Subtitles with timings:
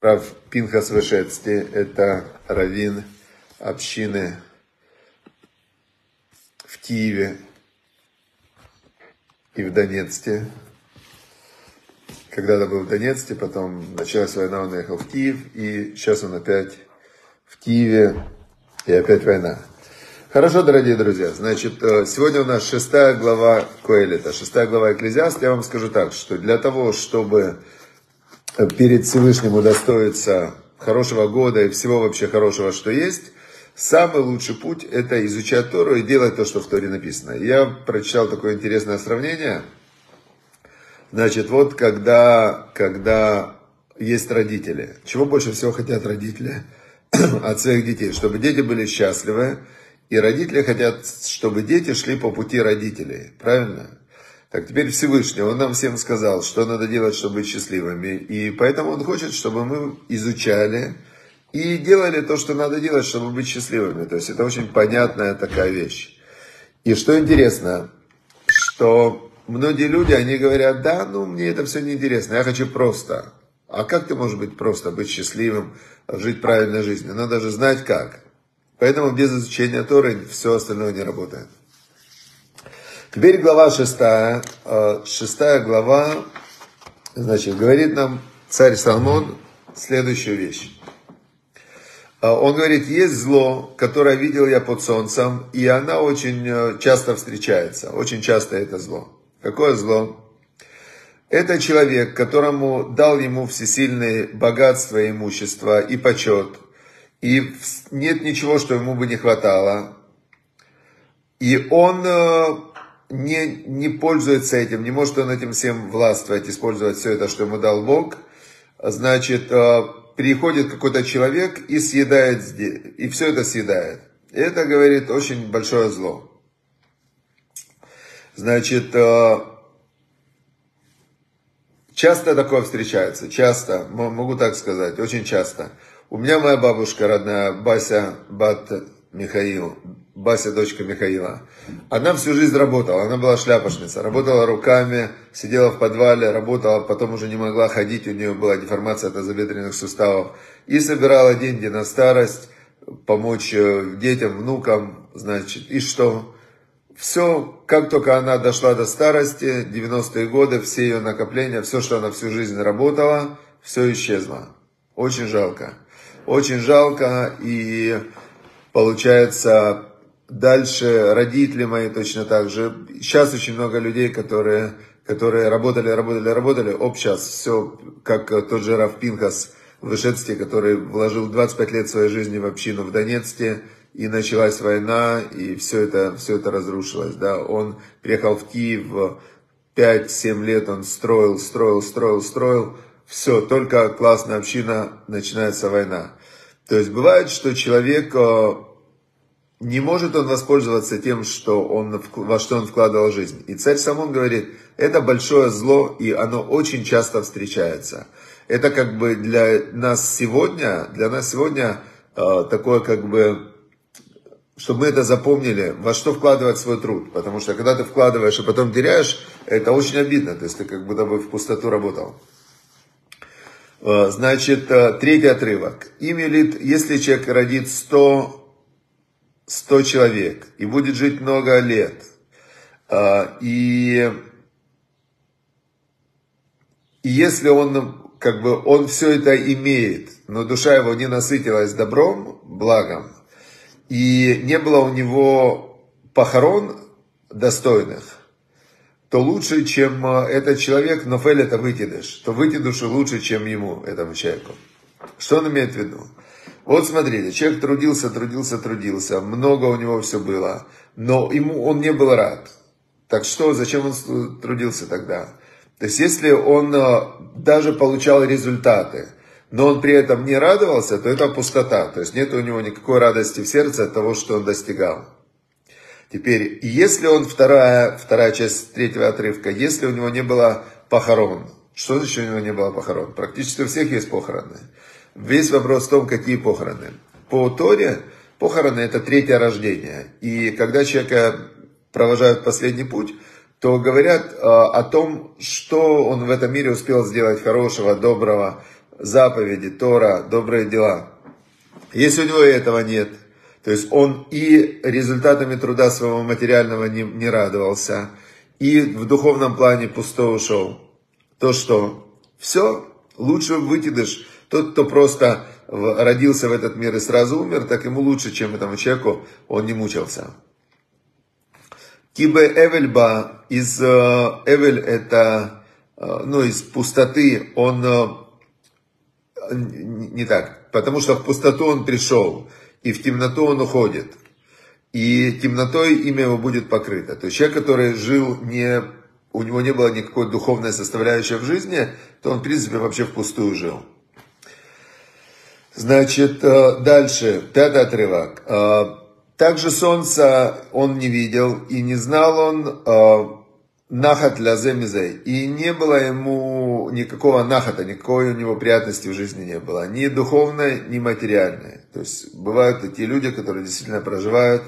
[0.00, 3.02] Рав Пинхас Вышецки– это раввин
[3.58, 4.36] общины
[6.58, 7.36] в Киеве
[9.56, 10.46] и в Донецке.
[12.30, 16.78] Когда-то был в Донецке, потом началась война, он уехал в Киев, и сейчас он опять
[17.44, 18.14] в Киеве,
[18.86, 19.58] и опять война.
[20.30, 25.40] Хорошо, дорогие друзья, значит, э, сегодня у нас шестая глава Коэлита, шестая глава Экклезиаст.
[25.40, 27.56] Я вам скажу так, что для того, чтобы
[28.76, 33.32] перед Всевышним удостоиться хорошего года и всего вообще хорошего, что есть,
[33.74, 37.30] самый лучший путь– это изучать Тору и делать то, что в Торе написано.
[37.30, 39.62] Я прочитал такое интересное сравнение.
[41.10, 43.56] Значит, вот когда, когда
[43.98, 46.64] есть родители, чего больше всего хотят родители
[47.42, 48.12] от своих детей?
[48.12, 49.56] Чтобы дети были счастливы,
[50.10, 53.32] и родители хотят, чтобы дети шли по пути родителей.
[53.38, 53.98] Правильно?
[54.50, 58.16] Так теперь Всевышний, Он нам всем сказал, что надо делать, чтобы быть счастливыми.
[58.16, 60.94] И поэтому Он хочет, чтобы мы изучали
[61.52, 64.04] и делали то, что надо делать, чтобы быть счастливыми.
[64.06, 66.18] То есть это очень понятная такая вещь.
[66.84, 67.90] И что интересно,
[68.46, 73.32] что многие люди, они говорят, да, ну мне это все неинтересно, я хочу просто.
[73.68, 75.76] А как ты можешь быть просто, быть счастливым,
[76.10, 77.14] жить правильной жизнью?
[77.14, 78.20] Надо же знать как.
[78.78, 81.48] Поэтому без изучения Торы все остальное не работает.
[83.12, 84.42] Теперь глава шестая.
[84.64, 86.24] Э, шестая глава,
[87.14, 89.36] значит, говорит нам царь Соломон
[89.74, 90.78] следующую вещь.
[92.22, 97.16] Э, он говорит, есть зло, которое видел я под солнцем, и она очень э, часто
[97.16, 97.90] встречается.
[97.90, 99.08] Очень часто это зло.
[99.42, 100.24] Какое зло?
[101.30, 106.60] Это человек, которому дал ему всесильные богатства имущество и почет–
[107.20, 107.54] и
[107.90, 109.96] нет ничего, что ему бы не хватало.
[111.40, 112.46] И он э,
[113.10, 117.58] не, не пользуется этим, не может он этим всем властвовать, использовать все это, что ему
[117.58, 118.16] дал Бог.
[118.80, 119.82] Значит, э,
[120.16, 124.00] приходит какой-то человек и съедает, и все это съедает.
[124.30, 126.30] И это, говорит, очень большое зло.
[128.36, 129.38] Значит, э,
[131.94, 135.72] часто такое встречается, часто, могу так сказать, очень часто.
[136.10, 138.72] У меня моя бабушка родная, Бася Бат
[139.12, 139.76] Михаил,
[140.14, 141.42] Бася дочка Михаила.
[141.90, 147.28] Она всю жизнь работала, она была шляпошница, работала руками, сидела в подвале, работала, потом уже
[147.28, 150.28] не могла ходить, у нее была деформация тазобедренных суставов.
[150.66, 152.48] И собирала деньги на старость,
[153.04, 156.34] помочь э, детям, внукам, значит, и что?
[156.96, 162.10] Все, как только она дошла до старости, 90-е годы, все ее накопления, все, что она
[162.12, 164.48] всю жизнь работала, все исчезло.
[164.94, 165.74] Очень жалко.
[166.28, 168.02] Очень жалко, и
[168.74, 169.86] получается,
[170.28, 172.86] дальше родители мои точно так же.
[173.00, 174.74] Сейчас очень много людей, которые,
[175.06, 176.72] которые работали, работали, работали.
[176.74, 182.10] Оп, сейчас все, как тот же Раф Пинхас в Ишетске, который вложил 25 лет своей
[182.10, 183.62] жизни в общину в Донецке,
[183.94, 187.14] и началась война, и все это, все это разрушилось.
[187.14, 187.38] Да.
[187.38, 189.18] Он приехал в Киев,
[189.76, 192.76] 5-7 лет он строил, строил, строил, строил.
[193.06, 196.12] Все, только классная община, начинается война.
[196.68, 198.54] То есть бывает, что человек э,
[199.60, 203.42] не может он воспользоваться тем, что он, во что он вкладывал жизнь.
[203.46, 208.06] И царь Самон говорит, это большое зло, и оно очень часто встречается.
[208.48, 211.80] Это как бы для нас сегодня, для нас сегодня
[212.14, 213.50] э, такое как бы,
[214.58, 217.14] чтобы мы это запомнили, во что вкладывать свой труд.
[217.14, 220.34] Потому что когда ты вкладываешь, и потом теряешь, это очень обидно.
[220.34, 222.20] То есть ты как будто бы в пустоту работал.
[223.80, 225.92] Э, значит, э, третий отрывок.
[226.00, 228.54] Имя лит, если человек родит 100,
[229.46, 232.02] 100 человек и будет жить много лет,
[232.88, 234.12] э, и,
[237.04, 242.40] и если он, как бы, он все это имеет, но душа его не насытилась добром,
[242.42, 243.12] благом,
[243.88, 245.80] и не было у него
[246.14, 246.80] похорон
[247.30, 248.17] достойных,
[249.10, 253.82] то лучше, чем э, этот человек, но фель это вытидыш, то вытидыш лучше, чем ему,
[253.84, 254.52] этому человеку.
[255.18, 256.06] Что он имеет в виду?
[256.64, 260.66] Вот смотрите, человек трудился, трудился, трудился, много у него все было,
[260.96, 262.50] но ему он не был рад.
[263.08, 265.30] Так что, зачем он трудился тогда?
[265.78, 267.00] То есть, если он э,
[267.36, 269.08] даже получал результаты,
[269.50, 271.86] но он при этом не радовался, то это пустота.
[271.86, 275.06] То есть, нет у него никакой радости в сердце от того, что он достигал.
[276.10, 281.98] Теперь, если он, вторая, вторая часть третьего отрывка, если у него не было похорон, что
[281.98, 283.12] значит у него не было похорон?
[283.12, 284.56] Практически у всех есть похороны.
[285.14, 286.92] Весь вопрос в том, какие похороны.
[287.28, 288.00] По Торе
[288.38, 290.06] похороны это третье рождение.
[290.20, 291.50] И когда человека
[291.92, 293.14] провожают последний путь,
[293.60, 298.64] то говорят э, о том, что он в этом мире успел сделать хорошего, доброго,
[298.98, 301.10] заповеди, Тора, добрые дела.
[301.92, 303.08] Если у него этого нет,
[303.68, 308.12] то есть он и результатами труда своего материального не, не радовался,
[308.58, 310.80] и в духовном плане пусто ушел,
[311.38, 314.26] то что все, лучше выкидыш.
[314.48, 318.78] Тот, кто просто родился в этот мир и сразу умер, так ему лучше, чем этому
[318.78, 320.30] человеку, он не мучился.
[322.14, 323.84] Кибе Эвельба из э,
[324.46, 325.62] Эвель это,
[325.98, 328.08] э, ну, из пустоты, он э,
[329.52, 332.48] не так, потому что в пустоту он пришел,
[332.82, 334.12] и в темноту он уходит.
[334.92, 337.14] И темнотой имя его будет покрыто.
[337.16, 338.82] То есть человек, который жил не,
[339.32, 341.88] у него не было никакой духовной составляющей в жизни,
[342.22, 343.82] то он, в принципе, вообще впустую жил.
[345.74, 348.42] Значит, дальше, пятый отрывок.
[349.38, 353.24] Также солнца он не видел, и не знал он э,
[353.88, 355.12] нахат ляземизей.
[355.24, 359.86] И не было ему никакого нахата, никакой у него приятности в жизни не было.
[359.86, 361.77] Ни духовной, ни материальной.
[361.98, 364.62] То есть бывают такие люди, которые действительно проживают.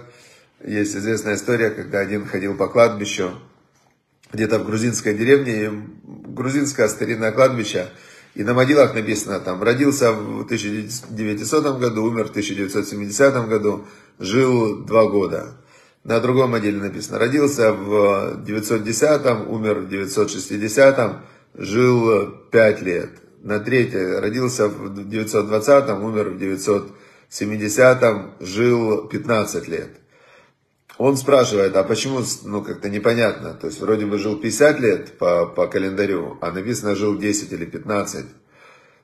[0.66, 3.30] Есть известная история, когда один ходил по кладбищу,
[4.32, 5.70] где-то в грузинской деревне,
[6.02, 7.86] грузинское старинное кладбище,
[8.34, 13.86] и на могилах написано там, родился в 1900 году, умер в 1970 году,
[14.18, 15.52] жил два года.
[16.02, 21.20] На другом отделе написано, родился в 910-м, умер в 960-м,
[21.54, 23.10] жил 5 лет.
[23.44, 26.36] На третье, родился в 920-м, умер в
[27.30, 29.90] 970-м, жил 15 лет.
[30.98, 33.54] Он спрашивает, а почему, ну, как-то непонятно.
[33.54, 37.64] То есть, вроде бы жил 50 лет по, по календарю, а написано, жил 10 или
[37.64, 38.26] 15.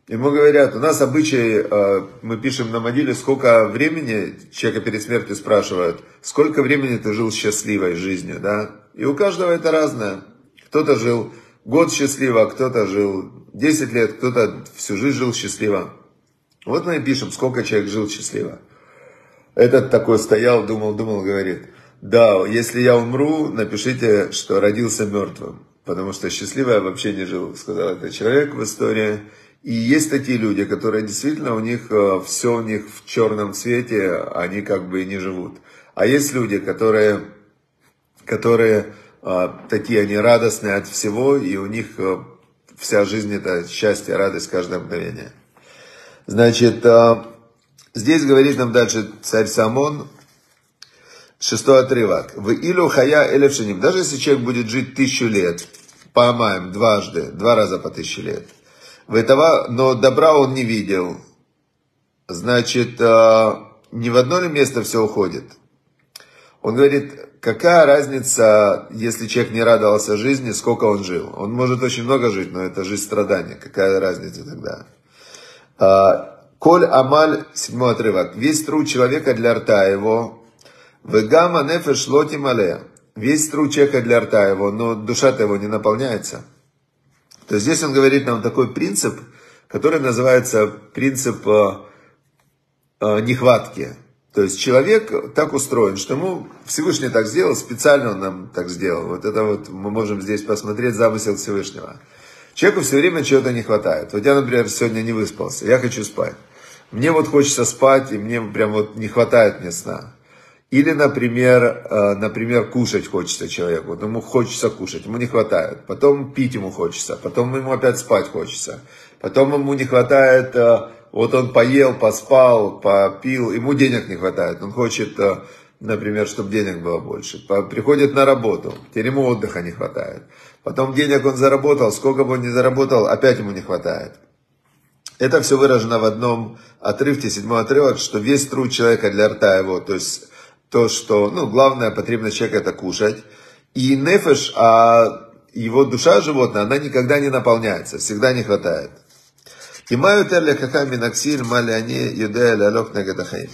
[0.08, 5.34] Ему говорят, у нас обычай, э, мы пишем на могиле, сколько времени, человека перед смертью
[5.34, 8.70] спрашивают, сколько времени ты жил счастливой жизнью, да?
[8.94, 10.20] И у каждого это разное.
[10.66, 11.32] Кто-то жил
[11.64, 15.92] год счастливо, кто-то жил 10 лет, кто-то всю жизнь жил счастливо.
[16.66, 18.58] Вот мы и пишем, сколько человек жил счастливо.
[19.54, 21.68] Этот такой стоял, думал, думал, говорит,
[22.02, 25.64] да, если я умру, напишите, что родился мертвым.
[25.84, 29.20] Потому что счастливо я вообще не жил, сказал этот человек в истории.
[29.62, 34.14] И есть такие люди, которые действительно у них э, все у них в черном цвете,
[34.34, 35.58] они как бы и не живут.
[35.94, 37.20] А есть люди, которые,
[38.24, 38.92] которые
[39.22, 42.18] э, такие, они радостные от всего, и у них э,
[42.76, 45.32] вся жизнь это счастье, радость каждое мгновение.
[46.26, 46.84] Значит,
[47.94, 50.08] здесь говорит нам дальше царь Самон,
[51.38, 52.32] шестой отрывок.
[52.36, 53.80] В Илю Хая Элевшиним.
[53.80, 55.66] Даже если человек будет жить тысячу лет,
[56.12, 58.48] памаем, дважды, два раза по тысяче лет,
[59.06, 61.20] в этого, но добра он не видел.
[62.28, 63.54] Значит, э,
[63.92, 65.44] не в одно ли место все уходит?
[66.60, 71.32] Он говорит, какая разница, если человек не радовался жизни, сколько он жил?
[71.36, 73.54] Он может очень много жить, но это жизнь страдания.
[73.54, 74.86] Какая разница тогда?
[75.78, 78.34] А, Коль Амаль, седьмой отрывок.
[78.36, 80.42] Весь труд человека для рта его,
[81.04, 82.82] Вегама нефеш лоти мале.
[83.14, 86.44] Весь труд человека для рта его, но душа-то его не наполняется.
[87.46, 89.20] То есть здесь он говорит нам такой принцип,
[89.68, 91.78] который называется принцип э,
[93.00, 93.94] э, нехватки.
[94.34, 99.06] То есть человек так устроен, что ему Всевышний так сделал, специально он нам так сделал.
[99.06, 102.00] Вот это вот мы можем здесь посмотреть замысел Всевышнего.
[102.56, 104.14] Человеку все время чего-то не хватает.
[104.14, 106.36] Вот я, например, сегодня не выспался, я хочу спать.
[106.90, 110.14] Мне вот хочется спать, и мне прям вот не хватает мне сна.
[110.70, 113.88] Или, например, э, например, кушать хочется человеку.
[113.88, 115.84] Вот ему хочется кушать, ему не хватает.
[115.86, 118.80] Потом пить ему хочется, потом ему опять спать хочется.
[119.20, 120.78] Потом ему не хватает, э,
[121.12, 124.62] вот он поел, поспал, попил, ему денег не хватает.
[124.62, 125.42] Он хочет, э,
[125.80, 127.38] например, чтобы денег было больше.
[127.70, 130.22] Приходит на работу, теперь ему отдыха не хватает.
[130.62, 134.14] Потом денег он заработал, сколько бы он ни заработал, опять ему не хватает.
[135.18, 139.80] Это все выражено в одном отрывке, седьмой отрывок, что весь труд человека для рта его,
[139.80, 140.28] то есть
[140.68, 143.16] то, что, ну, главная потребность человека это кушать.
[143.74, 148.90] И нефеш, а его душа животное, она никогда не наполняется, всегда не хватает.
[149.88, 153.50] И маю терля какая минаксиль маляне юдея лялок нагадахаим.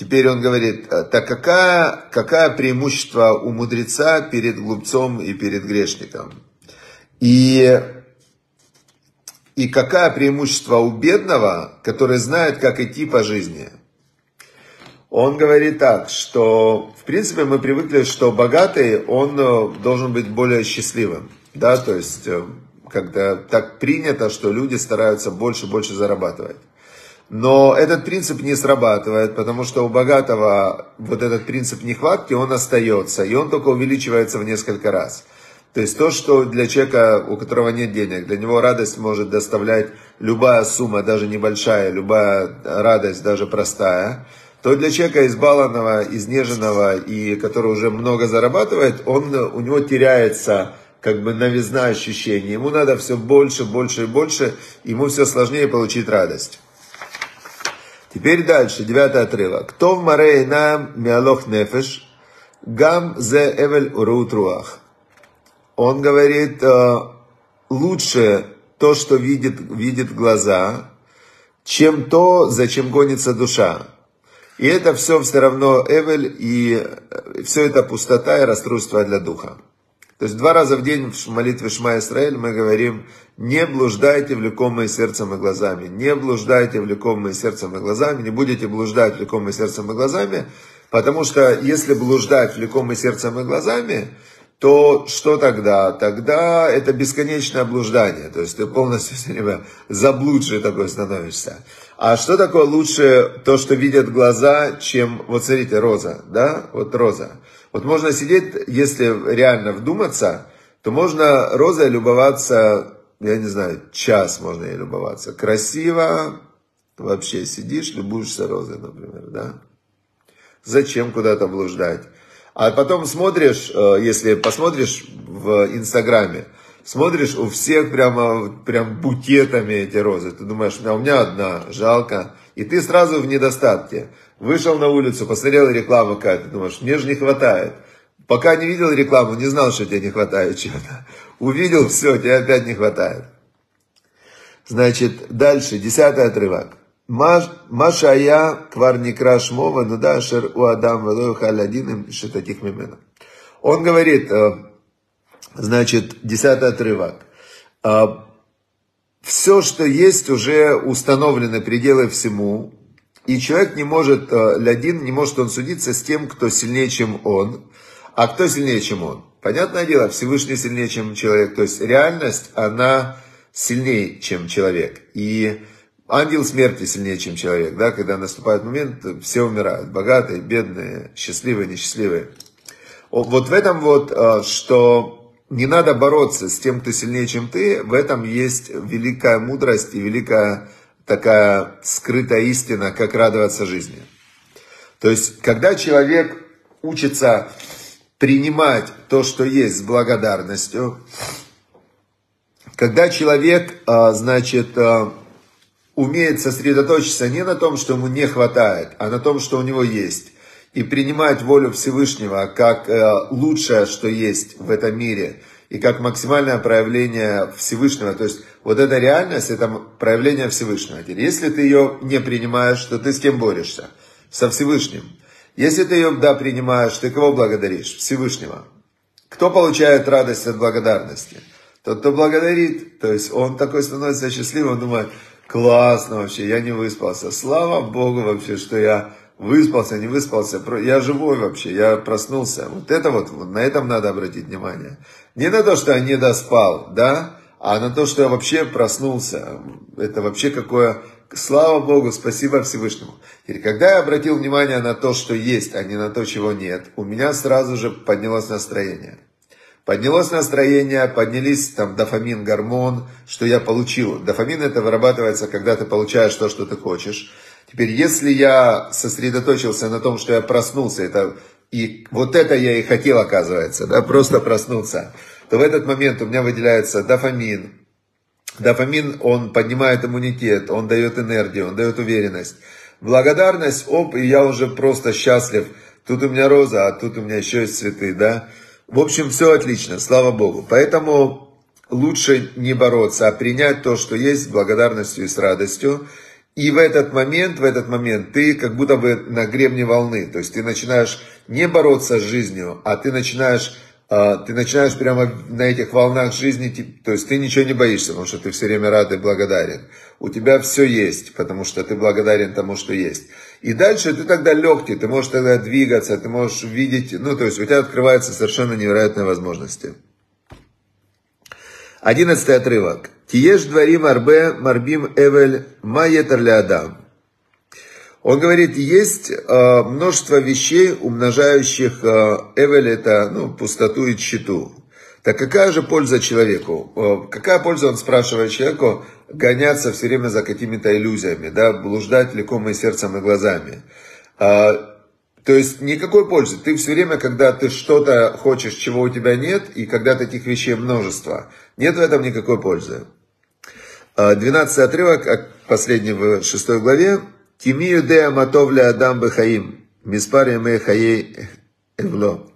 [0.00, 6.32] Теперь он говорит, так какая, какая преимущество у мудреца перед глупцом и перед грешником?
[7.20, 7.78] И,
[9.56, 13.68] и какое преимущество у бедного, который знает, как идти по жизни?
[15.10, 20.64] Он говорит так, что в принципе мы привыкли, что богатый, он э, должен быть более
[20.64, 21.30] счастливым.
[21.52, 22.42] Да, то есть, э,
[22.88, 26.56] когда так принято, что люди стараются больше и больше зарабатывать.
[27.30, 33.22] Но этот принцип не срабатывает, потому что у богатого вот этот принцип нехватки, он остается,
[33.22, 35.24] и он только увеличивается в несколько раз.
[35.72, 39.90] То есть то, что для человека, у которого нет денег, для него радость может доставлять
[40.18, 44.26] любая сумма, даже небольшая, любая радость, даже простая,
[44.62, 51.22] то для человека избалованного, изнеженного и который уже много зарабатывает, он, у него теряется как
[51.22, 52.50] бы новизна ощущений.
[52.50, 56.58] Ему надо все больше, больше и больше, ему все сложнее получить радость.
[58.12, 59.70] Теперь дальше, девятый отрывок.
[59.70, 62.08] Кто в море нам миалох нефеш,
[62.62, 64.80] гам зе эвель урут руах.
[65.76, 66.98] Он говорит, э,
[67.70, 68.46] лучше
[68.78, 70.90] то, что видит, видит глаза,
[71.64, 73.86] чем то, зачем гонится душа.
[74.58, 79.56] И это все все равно Эвель, и э, все это пустота и расстройство для духа.
[80.20, 83.06] То есть два раза в день в молитве Шма Исраэль мы говорим,
[83.38, 89.16] не блуждайте влекомые сердцем и глазами, не блуждайте влекомые сердцем и глазами, не будете блуждать
[89.16, 90.44] влекомые сердцем и глазами,
[90.90, 94.08] потому что если блуждать влекомые сердцем и глазами,
[94.58, 95.90] то что тогда?
[95.92, 101.64] Тогда это бесконечное блуждание, то есть ты полностью все время заблудший такой становишься.
[101.96, 107.38] А что такое лучше то, что видят глаза, чем, вот смотрите, роза, да, вот роза.
[107.72, 110.46] Вот можно сидеть, если реально вдуматься,
[110.82, 115.32] то можно розой любоваться, я не знаю, час можно ей любоваться.
[115.32, 116.40] Красиво,
[116.98, 119.54] вообще сидишь, любуешься розой, например, да?
[120.64, 122.02] Зачем куда-то блуждать?
[122.54, 126.46] А потом смотришь, э, если посмотришь в Инстаграме,
[126.84, 130.32] смотришь, у всех прямо прям букетами эти розы.
[130.32, 132.34] Ты думаешь, а у меня одна, жалко.
[132.56, 134.08] И ты сразу в недостатке.
[134.40, 137.74] Вышел на улицу, посмотрел рекламу какая-то, думаешь, мне же не хватает.
[138.26, 141.06] Пока не видел рекламу, не знал, что тебе не хватает чего-то.
[141.38, 143.24] Увидел, все, тебе опять не хватает.
[144.66, 146.78] Значит, дальше, десятый отрывок.
[147.06, 152.96] Машая кварникра шмова, ну да, шер у Адам велою халядиным таких мимена.
[153.60, 154.52] Он говорит, э,
[155.54, 157.16] значит, десятый отрывок.
[157.82, 158.06] «Э,
[159.20, 162.72] Все, что есть, уже установлены пределы всему,
[163.26, 167.20] и человек не может, э, Лядин, не может он судиться с тем, кто сильнее, чем
[167.24, 167.64] он.
[168.14, 169.24] А кто сильнее, чем он?
[169.40, 171.54] Понятное дело, Всевышний сильнее, чем человек.
[171.54, 173.16] То есть реальность, она
[173.52, 175.00] сильнее, чем человек.
[175.14, 175.60] И
[176.08, 177.76] ангел смерти сильнее, чем человек.
[177.76, 177.90] Да?
[177.92, 179.90] Когда наступает момент, все умирают.
[179.90, 182.30] Богатые, бедные, счастливые, несчастливые.
[183.10, 187.82] Вот в этом вот, э, что не надо бороться с тем, кто сильнее, чем ты,
[187.82, 190.70] в этом есть великая мудрость и великая
[191.10, 194.00] такая скрытая истина, как радоваться жизни.
[195.00, 196.40] То есть, когда человек
[196.82, 197.48] учится
[198.18, 201.04] принимать то, что есть с благодарностью,
[202.76, 205.12] когда человек, а, значит, а,
[205.96, 209.82] умеет сосредоточиться не на том, что ему не хватает, а на том, что у него
[209.82, 210.30] есть,
[210.74, 216.58] и принимать волю Всевышнего как э, лучшее, что есть в этом мире, и как максимальное
[216.58, 220.98] проявление Всевышнего, то есть вот эта реальность, это проявление Всевышнего.
[221.06, 223.88] Если ты ее не принимаешь, то ты с кем борешься?
[224.30, 225.04] Со Всевышним.
[225.56, 227.96] Если ты ее, да, принимаешь, ты кого благодаришь?
[227.96, 228.66] Всевышнего.
[229.28, 231.40] Кто получает радость от благодарности?
[231.84, 232.98] Тот, кто благодарит.
[232.98, 235.08] То есть он такой становится счастливым, думает,
[235.46, 237.30] классно вообще, я не выспался.
[237.30, 240.62] Слава Богу вообще, что я выспался, не выспался.
[240.82, 242.68] Я живой вообще, я проснулся.
[242.68, 244.98] Вот это вот, вот на этом надо обратить внимание.
[245.34, 249.60] Не на то, что я не доспал, да, а на то, что я вообще проснулся.
[249.96, 251.02] Это вообще какое...
[251.32, 253.14] Слава Богу, спасибо Всевышнему.
[253.44, 256.86] Теперь, когда я обратил внимание на то, что есть, а не на то, чего нет,
[256.96, 259.20] у меня сразу же поднялось настроение.
[259.84, 264.18] Поднялось настроение, поднялись там дофамин, гормон, что я получил.
[264.18, 267.32] Дофамин это вырабатывается, когда ты получаешь то, что ты хочешь.
[267.70, 271.36] Теперь, если я сосредоточился на том, что я проснулся, это
[271.70, 275.12] и вот это я и хотел, оказывается, да, просто проснуться
[275.50, 277.72] то в этот момент у меня выделяется дофамин.
[278.60, 282.56] Дофамин, он поднимает иммунитет, он дает энергию, он дает уверенность.
[283.00, 285.66] Благодарность, оп, и я уже просто счастлив.
[286.06, 288.48] Тут у меня роза, а тут у меня еще есть цветы, да.
[288.86, 290.64] В общем, все отлично, слава Богу.
[290.68, 291.58] Поэтому
[291.88, 296.06] лучше не бороться, а принять то, что есть, с благодарностью и с радостью.
[296.56, 300.26] И в этот момент, в этот момент ты как будто бы на гребне волны.
[300.26, 303.78] То есть ты начинаешь не бороться с жизнью, а ты начинаешь
[304.12, 306.68] а, ты начинаешь прямо на этих волнах жизни,
[307.04, 309.82] то есть ты ничего не боишься, потому что ты все время рад и благодарен.
[310.18, 313.28] У тебя все есть, потому что ты благодарен тому, что есть.
[313.62, 317.60] И дальше ты тогда легкий, ты можешь тогда двигаться, ты можешь видеть, ну то есть
[317.60, 319.94] у тебя открываются совершенно невероятные возможности.
[322.00, 323.10] Одиннадцатый отрывок.
[323.30, 326.98] Тиеш дворим арбе марбим эвель маетер адам.
[328.22, 332.06] Он говорит, есть э, множество вещей, умножающих э,
[332.56, 334.72] эвель, это ну, пустоту и тщету.
[335.22, 336.92] Так какая же польза человеку?
[336.96, 342.68] Э, какая польза, он спрашивает человеку, гоняться все время за какими-то иллюзиями, да, блуждать леком
[342.68, 343.82] и сердцем и глазами.
[344.38, 344.98] А,
[345.44, 346.58] то есть никакой пользы.
[346.58, 350.74] Ты все время, когда ты что-то хочешь, чего у тебя нет, и когда таких вещей
[350.74, 353.06] множество, нет в этом никакой пользы.
[354.34, 357.20] 12 а, отрывок, последний в 6 главе.
[357.58, 361.36] Тимию де аматовля адам бехаим, миспар яме хаей
[361.98, 362.50] эвло.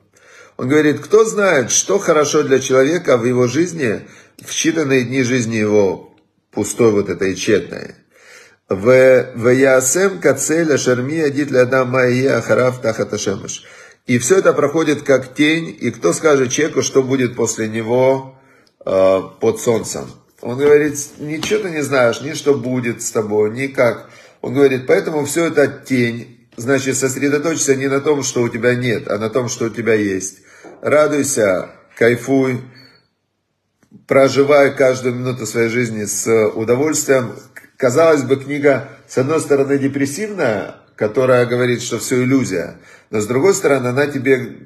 [0.56, 4.08] Он говорит, кто знает, что хорошо для человека в его жизни,
[4.42, 6.14] в считанные дни жизни его,
[6.52, 7.96] пустой вот этой тщетной.
[8.68, 13.64] В ясем кацеля шарми адит лядам майя ахарав тахата шемаш.
[14.06, 18.38] И все это проходит как тень, и кто скажет человеку, что будет после него
[18.84, 20.06] э, под солнцем.
[20.44, 24.10] Он говорит, ничего ты не знаешь, ни что будет с тобой, ни как.
[24.42, 26.46] Он говорит, поэтому все это тень.
[26.58, 29.94] Значит, сосредоточься не на том, что у тебя нет, а на том, что у тебя
[29.94, 30.40] есть.
[30.82, 32.60] Радуйся, кайфуй,
[34.06, 37.32] проживай каждую минуту своей жизни с удовольствием.
[37.78, 42.76] Казалось бы, книга, с одной стороны, депрессивная, которая говорит, что все иллюзия,
[43.08, 44.58] но с другой стороны, она, тебе,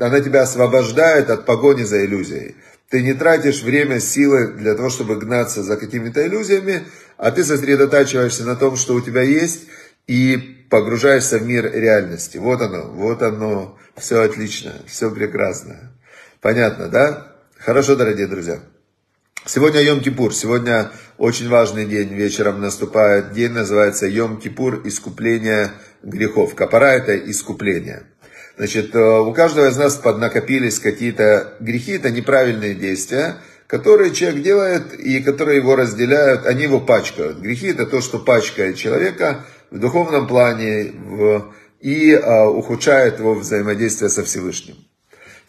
[0.00, 2.56] она тебя освобождает от погони за иллюзией.
[2.92, 6.84] Ты не тратишь время, силы для того, чтобы гнаться за какими-то иллюзиями,
[7.16, 9.62] а ты сосредотачиваешься на том, что у тебя есть,
[10.06, 12.36] и погружаешься в мир реальности.
[12.36, 15.94] Вот оно, вот оно, все отлично, все прекрасно.
[16.42, 17.32] Понятно, да?
[17.56, 18.60] Хорошо, дорогие друзья.
[19.46, 25.70] Сегодня Йом-Кипур, сегодня очень важный день, вечером наступает день, называется Йом-Кипур, искупление
[26.02, 26.54] грехов.
[26.54, 28.02] Капара это искупление.
[28.56, 34.92] Значит, э, у каждого из нас поднакопились какие-то грехи, это неправильные действия, которые человек делает
[34.92, 37.38] и которые его разделяют, они его пачкают.
[37.38, 44.10] Грехи это то, что пачкает человека в духовном плане в, и а, ухудшает его взаимодействие
[44.10, 44.76] со Всевышним.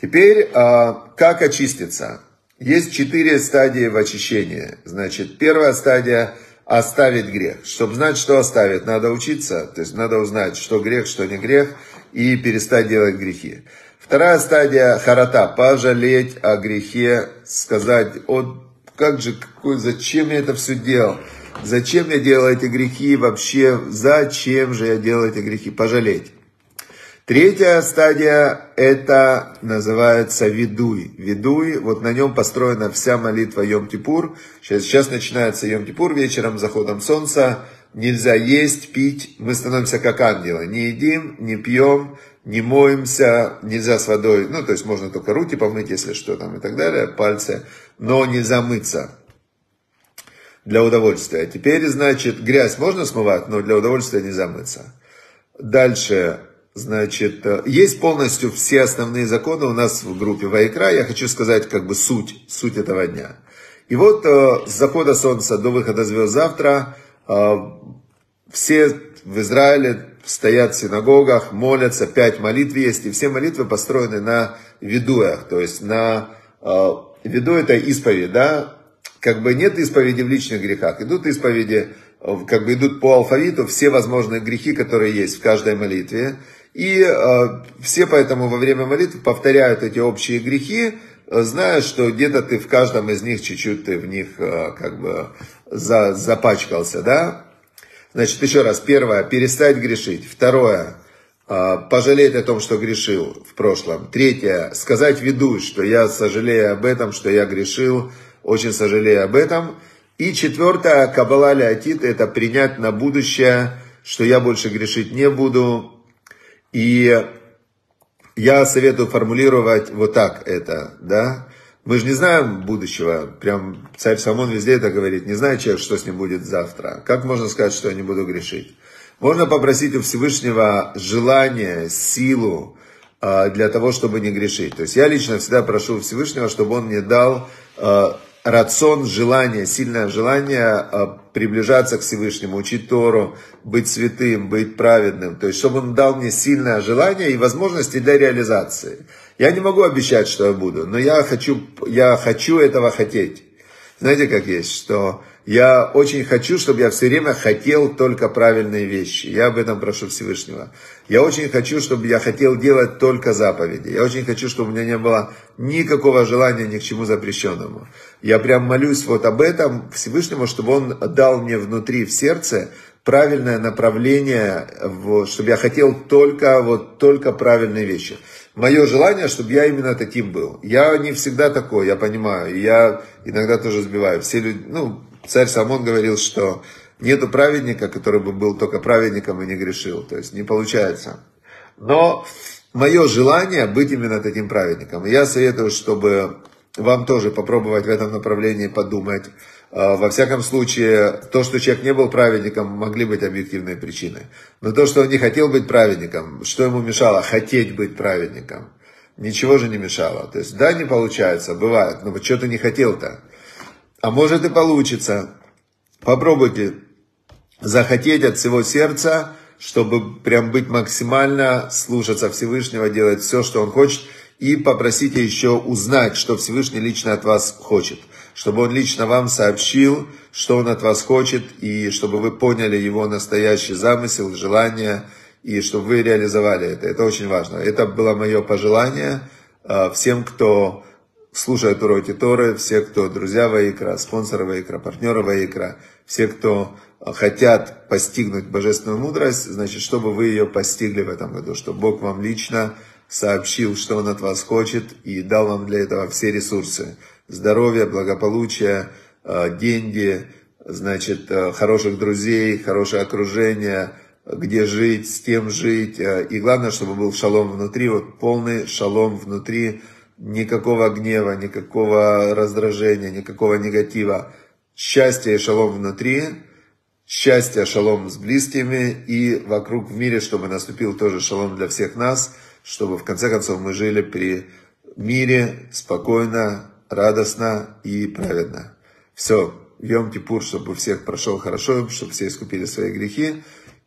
[0.01, 2.22] Теперь, а, как очиститься?
[2.60, 4.77] Есть четыре стадии в очищении.
[4.86, 7.57] Значит, первая стадия– оставить грех.
[7.65, 9.68] Чтобы знать, что оставить, надо учиться.
[9.68, 11.75] То есть надо узнать, что грех, что не грех,
[12.14, 13.64] и перестать делать грехи.
[14.00, 18.64] Вторая стадия– харата– пожалеть о грехе, сказать, вот
[18.96, 21.18] как же, какой, зачем я это все делал?
[21.64, 23.80] Зачем я делал эти грехи вообще?
[23.90, 25.72] Зачем же я делал эти грехи?
[25.72, 26.32] Пожалеть.
[27.26, 31.16] Третья стадия– это называется видуй.
[31.18, 34.36] Видуй, вот на нем построена вся молитва Йом-Кипур.
[34.62, 37.60] Сейчас, сейчас начинается Йом-Кипур вечером, заходом солнца.
[37.94, 40.68] Нельзя есть, пить, мы становимся как ангелы.
[40.68, 45.56] Не едим, не пьем, не моемся, нельзя с водой, ну, то есть можно только руки
[45.56, 47.66] помыть, если что там и так далее, пальцы,
[48.00, 49.18] но нельзя мыться
[50.66, 51.46] для удовольствия.
[51.46, 54.94] Теперь, значит, грязь можно смывать, но для удовольствия нельзя мыться.
[55.60, 56.40] Дальше,
[56.75, 60.92] Значит, э, есть полностью все основные законы у нас в группе Вайкра.
[60.92, 63.38] Я хочу сказать как бы суть, суть этого дня.
[63.90, 68.90] И вот э, с захода солнца до выхода звезд завтра все
[69.25, 75.48] в Израиле стоят в синагогах, молятся, пять молитв есть, и все молитвы построены на ведуях,
[75.48, 76.29] то есть на
[77.24, 78.77] веду это исповедь, да,
[79.20, 81.90] как бы нет исповеди в личных грехах, идут исповеди,
[82.48, 86.36] как бы идут по алфавиту все возможные грехи, которые есть в каждой молитве,
[86.74, 87.14] и э,
[87.81, 90.98] все поэтому во время молитвы повторяют эти общие грехи,
[91.41, 95.29] зная, что где-то ты в каждом из них чуть-чуть ты в них э, как бы
[95.65, 97.46] за, запачкался, да?
[98.13, 98.79] Значит, еще раз.
[98.79, 100.27] Первое, перестать грешить.
[100.29, 100.98] Второе,
[101.48, 104.07] э, пожалеть о том, что грешил в прошлом.
[104.11, 108.11] Третье, сказать виду, что я сожалею об этом, что я грешил,
[108.43, 109.75] очень сожалею об этом.
[110.19, 115.91] И четвертое, кабала леотит, это принять на будущее, что я больше грешить не буду,
[116.72, 117.25] и
[118.35, 121.48] я советую формулировать вот так это, да.
[121.85, 125.98] Мы же не знаем будущего, прям царь Самон везде это говорит, не знает человек, что
[125.98, 127.03] с ним будет завтра.
[127.05, 128.77] Как можно сказать, что я не буду грешить?
[129.19, 132.77] Можно попросить у Всевышнего желание, силу
[133.19, 134.75] а, для того, чтобы не грешить.
[134.75, 140.10] То есть я лично всегда прошу Всевышнего, чтобы он мне дал а, рацион, желание, сильное
[140.10, 145.38] желание а, приближаться к Всевышнему, учить Тору, быть святым, быть праведным.
[145.38, 149.06] То есть, чтобы Он дал мне сильное желание и возможности для реализации.
[149.38, 153.44] Я не могу обещать, что я буду, но я хочу, я хочу этого хотеть.
[154.00, 159.27] Знаете, как есть, что я очень хочу, чтобы я все время хотел только правильные вещи.
[159.27, 160.72] Я об этом прошу Всевышнего.
[161.10, 163.90] Я очень хочу, чтобы я хотел делать только заповеди.
[163.90, 167.90] Я очень хочу, чтобы у меня не было никакого желания ни к чему запрещенному.
[168.24, 172.70] Я прям молюсь вот об этом Всевышнему, чтобы Он дал мне внутри, в сердце,
[173.03, 174.66] правильное направление,
[175.25, 178.18] чтобы я хотел только, вот, только правильные вещи.
[178.55, 180.62] Мое желание, чтобы я именно таким был.
[180.64, 182.57] Я не всегда такой, я понимаю.
[182.57, 184.22] Я иногда тоже сбиваю.
[184.22, 186.64] Все люди, ну, царь Самон говорил, что
[187.01, 190.01] нету праведника, который бы был только праведником и не грешил.
[190.01, 191.20] То есть не получается.
[191.75, 192.25] Но
[192.72, 195.03] мое желание быть именно таким праведником.
[195.03, 196.38] я советую, чтобы
[196.77, 199.25] вам тоже попробовать в этом направлении подумать.
[199.72, 204.27] А, во всяком случае, то, что человек не был праведником, могли быть объективные причины.
[204.62, 208.70] Но то, что он не хотел быть праведником, что ему мешало хотеть быть праведником?
[209.18, 210.27] Ничего же не мешало.
[210.27, 213.22] То есть, да, не получается, бывает, но вот что ты не хотел-то?
[214.01, 215.36] А может и получится.
[216.01, 216.74] Попробуйте
[217.62, 224.01] захотеть от всего сердца, чтобы прям быть максимально, слушаться Всевышнего, делать все, что Он хочет,
[224.39, 228.00] и попросите еще узнать, что Всевышний лично от вас хочет.
[228.33, 233.07] Чтобы Он лично вам сообщил, что Он от вас хочет, и чтобы вы поняли Его
[233.07, 235.05] настоящий замысел, желание,
[235.43, 236.87] и чтобы вы реализовали это.
[236.87, 237.57] Это очень важно.
[237.57, 239.22] Это было мое пожелание
[239.63, 240.83] а, всем, кто
[241.31, 248.46] слушает уроки Торы, все, кто друзья Ваикра, спонсоры Ваикра, партнеры Ваикра, все, кто хотят постигнуть
[248.46, 252.75] божественную мудрость, значит, чтобы вы ее постигли в этом году, чтобы Бог вам лично
[253.07, 256.98] сообщил, что Он от вас хочет, и дал вам для этого все ресурсы.
[257.27, 258.89] Здоровье, благополучие,
[259.24, 260.27] э, деньги,
[260.66, 263.92] значит, э, хороших друзей, хорошее окружение,
[264.25, 266.00] где жить, с кем жить.
[266.00, 269.81] Э, и главное, чтобы был шалом внутри, вот полный шалом внутри,
[270.18, 274.33] никакого гнева, никакого раздражения, никакого негатива.
[274.75, 276.24] Счастье и шалом внутри–
[277.05, 282.35] счастья, шалом с близкими и вокруг в мире, чтобы наступил тоже шалом для всех нас,
[282.64, 284.50] чтобы в конце концов мы жили при
[284.96, 288.76] мире спокойно, радостно и праведно.
[289.14, 293.44] Все, Йом Кипур, чтобы у всех прошел хорошо, чтобы все искупили свои грехи.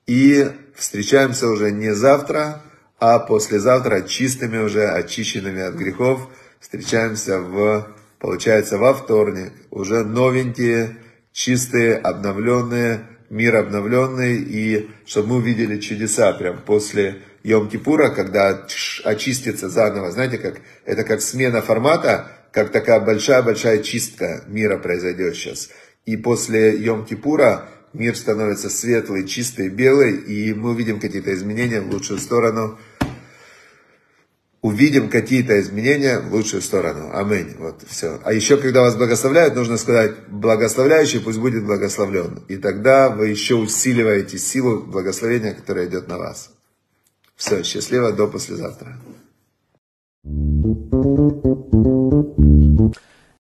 [0.07, 2.63] И встречаемся уже не завтра,
[2.99, 6.29] а послезавтра чистыми уже, очищенными от грехов.
[6.61, 9.53] Встречаемся в, получается, во вторник.
[9.71, 10.99] Уже новенькие,
[11.33, 18.67] чистые, обновленные, мир обновленный, и чтобы мы увидели чудеса прям после Йом-Кипура, когда
[19.05, 20.11] очистится заново.
[20.11, 25.71] Знаете, как это как смена формата, как такая большая-большая чистка мира произойдет сейчас.
[26.07, 32.19] И после Йом-Кипура мир становится светлый, чистый, белый, и мы увидим какие-то изменения в лучшую
[32.19, 32.79] сторону
[34.67, 37.11] увидим какие-то изменения в лучшую сторону.
[37.15, 37.55] Аминь.
[37.57, 38.21] Вот, все.
[38.25, 42.43] А еще, когда вас благословляют, нужно сказать, благословляющий пусть будет благословлен.
[42.49, 46.56] И тогда вы еще усиливаете силу благословения, которая идет на вас.
[47.37, 48.99] Все, счастливо, до послезавтра.